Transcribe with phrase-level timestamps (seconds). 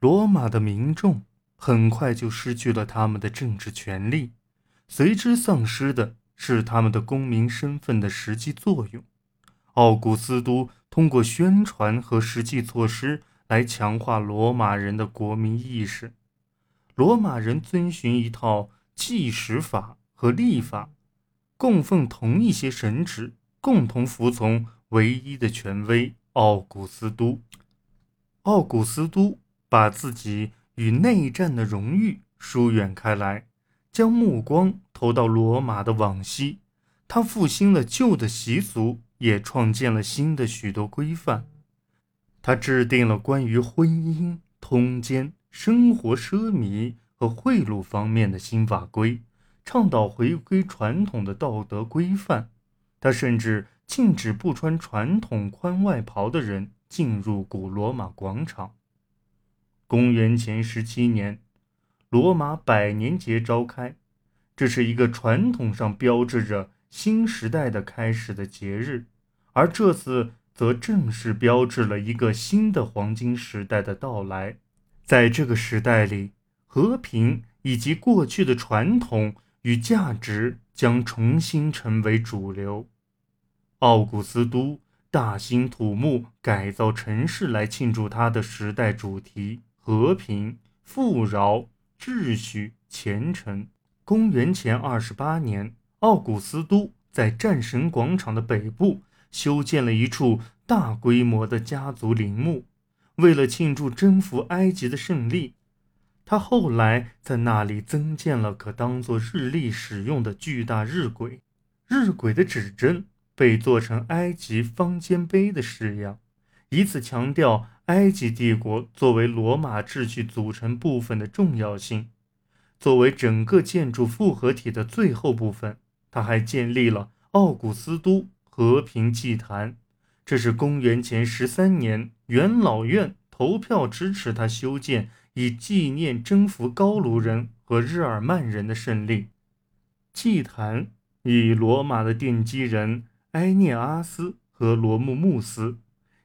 [0.00, 1.24] 罗马的民众
[1.56, 4.32] 很快就失去了他们的政治权利，
[4.88, 9.04] 随之丧失的是他们的公民身份的实际作用。
[9.74, 16.14] 奥古斯都通过宣传和实际措施来强化罗马人的国民意识。
[16.94, 20.88] 罗马人遵循一套计时法和历法，
[21.58, 27.42] 供奉同一些神职，共同服从唯一的权威奥古斯都。
[28.44, 29.38] 奥古斯都。
[29.70, 33.46] 把自己与内战的荣誉疏远开来，
[33.92, 36.58] 将目光投到罗马的往昔。
[37.06, 41.46] 他复兴了旧的习俗，也创建了新的许多规范。
[42.42, 49.22] 他制定了关于婚姻、通奸、生活奢靡和贿赂方面的新法规，
[49.64, 52.50] 倡导回归传统的道德规范。
[52.98, 58.74] 他甚至禁止不穿传统宽外袍的人进入古罗马广场。
[59.90, 61.40] 公元前十七年，
[62.10, 63.96] 罗马百年节召开，
[64.54, 69.06] 这是一个传统上标志着新时代的开始的节日，
[69.52, 74.58] 而这次则正式标志了一个新的黄金时代的到来。
[75.04, 76.30] 在这个时代里，
[76.68, 82.86] 和平以及过去的传统与价值将重新成为主流。
[83.80, 84.78] 奥古斯都
[85.10, 89.62] 大兴土木改造城市来庆祝他的时代主题。
[89.90, 93.66] 和平、富饶、秩序、虔诚。
[94.04, 102.66] 公元前二十八年，奥古斯都在战神广场的北部修建了一处大规模的家族陵墓，
[103.16, 105.54] 为了庆祝征服埃及的胜利。
[106.24, 111.40] 他后来在那里增建了可当作日历使用的巨大日晷，
[111.88, 116.20] 日晷的指针被做成埃及方尖碑的式样，
[116.70, 117.68] 以此强调。
[117.86, 122.10] 埃及帝国作为罗马秩序组成部分的重要性，
[122.78, 125.76] 作为整个建筑复合体的最后部分，
[126.08, 129.76] 他还建立了奥古斯都和平祭坛。
[130.24, 139.30] 这是公元前十三年元老院投票支持他修建，以纪念征服高卢人和日耳曼人的胜利。
[140.12, 140.92] 祭坛
[141.24, 145.78] 以罗马的奠基人埃涅阿斯和罗慕穆斯。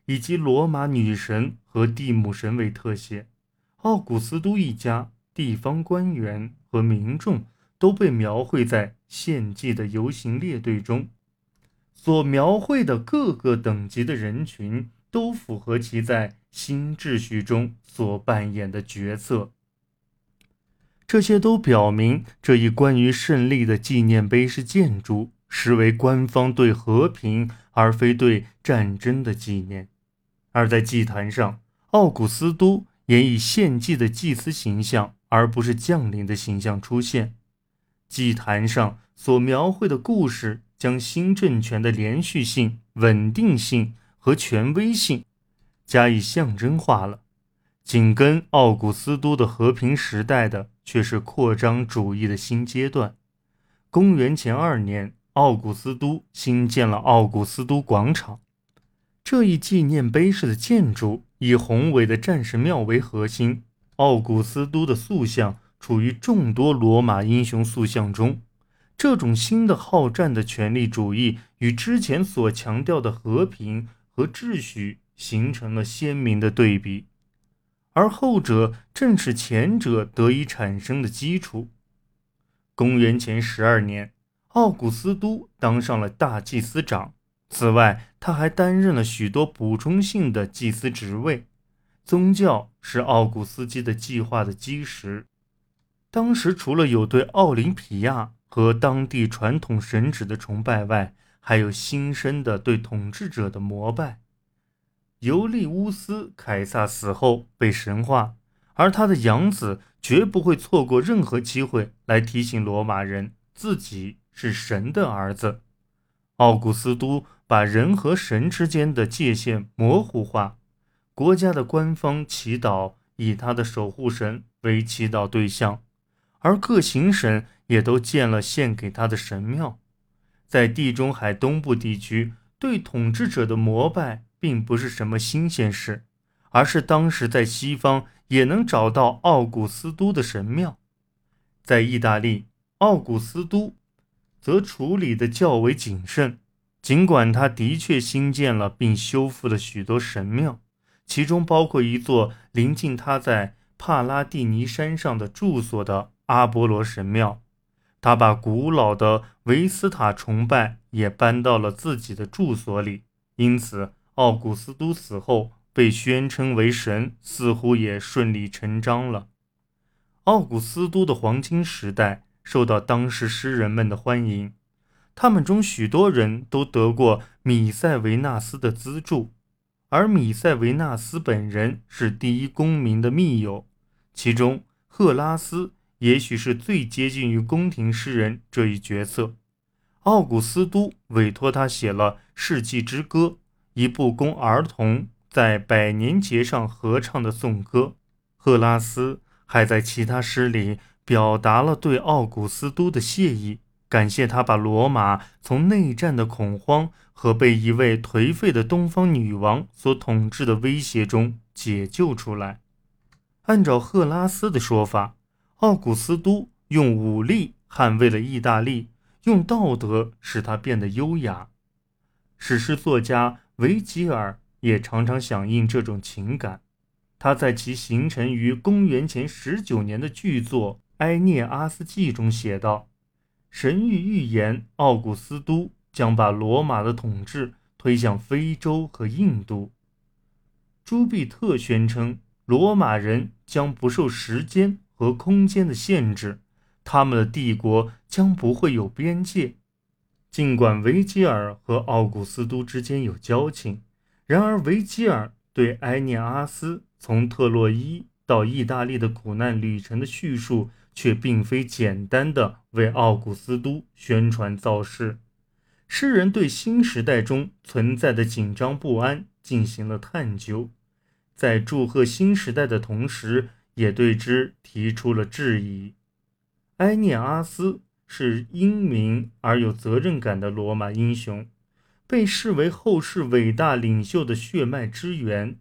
[0.06, 3.28] 以及罗马女神和蒂姆神为特写，
[3.78, 7.46] 奥古斯都一家、地方官员和民众
[7.78, 11.08] 都被描绘在献祭的游行列队中。
[11.94, 19.52] 所描绘的各个等级的人群都符合其在新秩序中所扮演的角色。
[21.08, 29.88] 这些都表明，这一关于胜利的纪念碑式建筑实为官方对和平而非对战争的纪念。
[30.56, 31.60] 而在祭坛上，
[31.92, 37.36] 奥古斯都也以献祭的祭司形象，而不是将领的形象出现。
[38.08, 45.26] 祭坛上所描绘的故事，将新政权的连续性、稳定性和权威性
[45.86, 47.20] 加以象征化了。
[47.84, 53.18] 紧跟奥古斯都的和平时代的，却是扩张主义的新阶段。
[53.90, 58.40] 公元前二年，奥古斯都新建了奥古斯都广场。
[59.26, 63.64] 这一纪念碑式的建筑以宏伟的战神庙为核心，
[63.96, 68.40] 奥古斯都的塑像处于众多罗马英雄塑像中。
[68.96, 77.08] 这种新的好战的权力主义与之前所强调的和平和秩序形成了鲜明的对比，
[77.94, 81.70] 而后者正是前者得以产生的基础。
[82.76, 84.14] 公元前十二年，
[84.50, 87.15] 奥古斯都当上了大祭司长。
[87.56, 91.48] 此外，他还担任了许多补充性的祭司职位。
[92.04, 95.26] 宗教是奥古斯基的计划的基石。
[96.12, 104.20] 当时，除了有对奥林匹亚和当地传统神祇的崇拜外，还有新生的对统治者的膜拜。
[105.20, 108.36] 尤利乌斯·凯撒死后被神化，
[108.74, 115.62] 而他的养子绝不会错过任何机会来提醒罗马人自己是神的儿子。
[116.36, 117.26] 奥古斯都。
[117.48, 120.58] 把人和神之间的界限模糊化，
[121.14, 125.82] 国家的官方祈祷以他的守护神为祈祷对象，
[126.40, 129.80] 而各行省也都建了献给他的神庙。
[130.48, 136.04] 在地中海东部地区，对统治者的膜拜并不是什么新鲜事，
[136.50, 140.78] 而是当时在西方也能找到奥古斯都的神庙。
[141.64, 142.46] 在意大利，
[142.80, 143.76] 奥古斯都
[144.40, 146.40] 则处理的较为谨慎。
[146.86, 150.60] 尽管他的确新建了并修复了许多神庙，
[151.08, 157.42] 其中包括一座临近他在帕拉蒂尼山上的住所的阿波罗神庙。
[158.02, 163.02] 他把古老的维斯塔崇拜也搬到了自己的住所里，
[163.38, 169.26] 因此奥古斯都死后被宣称为神，似乎也顺理成章了。
[170.26, 174.54] 奥古斯都的黄金时代受到当时诗人们的欢迎，
[175.16, 179.34] 他们中许多人都得过米塞维纳斯的资助，
[179.90, 183.66] 而米塞维纳斯本人是第一公民的密友，
[184.14, 185.72] 其中赫拉斯。
[186.00, 189.36] 也许是最接近于宫廷诗人这一角色，
[190.02, 193.20] 奥古斯都委托他写了《世纪之歌》，
[193.76, 197.96] 一部供儿童在百年节上合唱的颂歌。
[198.36, 203.60] 赫拉斯还在其他诗里表达了对奥古斯都的谢意，
[203.90, 212.62] 感谢他把罗马从内战的恐慌和被一位颓废的东方女王所统治的威胁中解救出来。
[213.44, 215.16] 按照赫拉斯的说法。
[215.60, 218.90] 奥古斯都用武力捍卫了意大利，
[219.24, 221.48] 用道德使他变得优雅。
[222.38, 226.60] 史诗作家维吉尔也常常响应这种情感。
[227.18, 232.90] 他在其形成于公元前十九年的巨作《埃涅阿斯纪》中写道
[233.58, 239.72] ：“神谕预言，奥古斯都将把罗马的统治推向非洲和印度。”
[240.84, 244.80] 朱庇特宣称，罗马人将不受时间。
[244.94, 246.40] 和空间的限制，
[246.84, 249.56] 他们的帝国将不会有边界。
[250.32, 253.82] 尽管维吉尔和奥古斯都之间有交情，
[254.26, 265.20] 然而维吉尔对埃涅阿斯从特洛伊到意大利的苦难旅程的叙述，却并非简单的为奥古斯都宣传造势。
[265.88, 270.72] 诗人对新时代中存在的紧张不安进行了探究，
[271.36, 273.50] 在祝贺新时代的同时。
[273.76, 275.96] 也对之提出了质疑。
[276.78, 281.46] 埃涅阿斯是英明而有责任感的罗马英雄，
[282.08, 285.60] 被视为后世伟大领袖的血脉之源。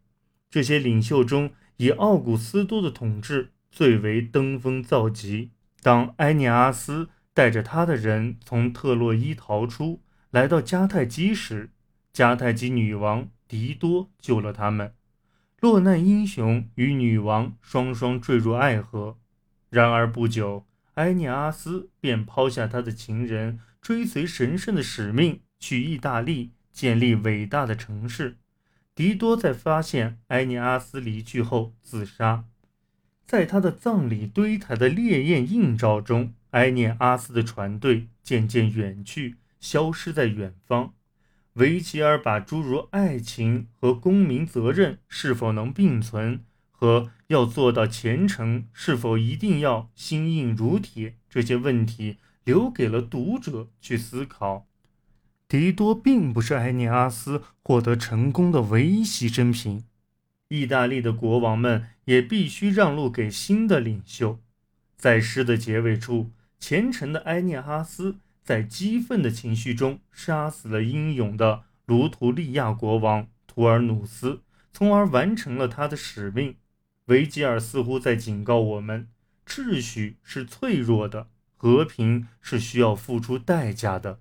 [0.49, 5.51] 这些领袖中，以奥古斯都的统治最为登峰造极。
[5.83, 10.01] 当埃涅阿斯带着他的人从特洛伊逃出，
[10.31, 11.71] 来到迦太基时，
[12.15, 14.95] 迦太基女王狄多救了他们。
[15.61, 19.19] 落难英雄与女王双双坠入爱河，
[19.71, 28.37] 然而不久，埃涅阿斯便抛下他的情人，追随神圣的使命，去意大利建立伟大的城市。
[28.95, 32.45] 狄多在发现埃涅阿斯离去后自杀，
[33.27, 40.93] 在他的葬礼堆台的烈焰映照中，埃涅阿斯的船队渐渐远去，消失在远方。
[41.55, 54.67] 维吉尔把诸如爱情和公民责任是否能并存，和要做到虔诚是否一定要心硬如铁这些问题留给了读者去思考。
[55.47, 59.85] 迪多并不是埃涅阿斯获得成功的唯一牺牲品，
[60.49, 64.39] 意大利的国王们也必须让路给新的领袖。
[64.97, 68.17] 在诗的结尾处，虔诚的埃涅阿斯。
[68.43, 76.57] 在激愤的情绪中，杀死了英勇的卢图利亚国王图尔努斯，从而完成了他的使命。
[77.07, 79.09] 维吉尔似乎在警告我们：
[79.47, 84.21] 秩序是脆弱的，和平是需要付出代价的。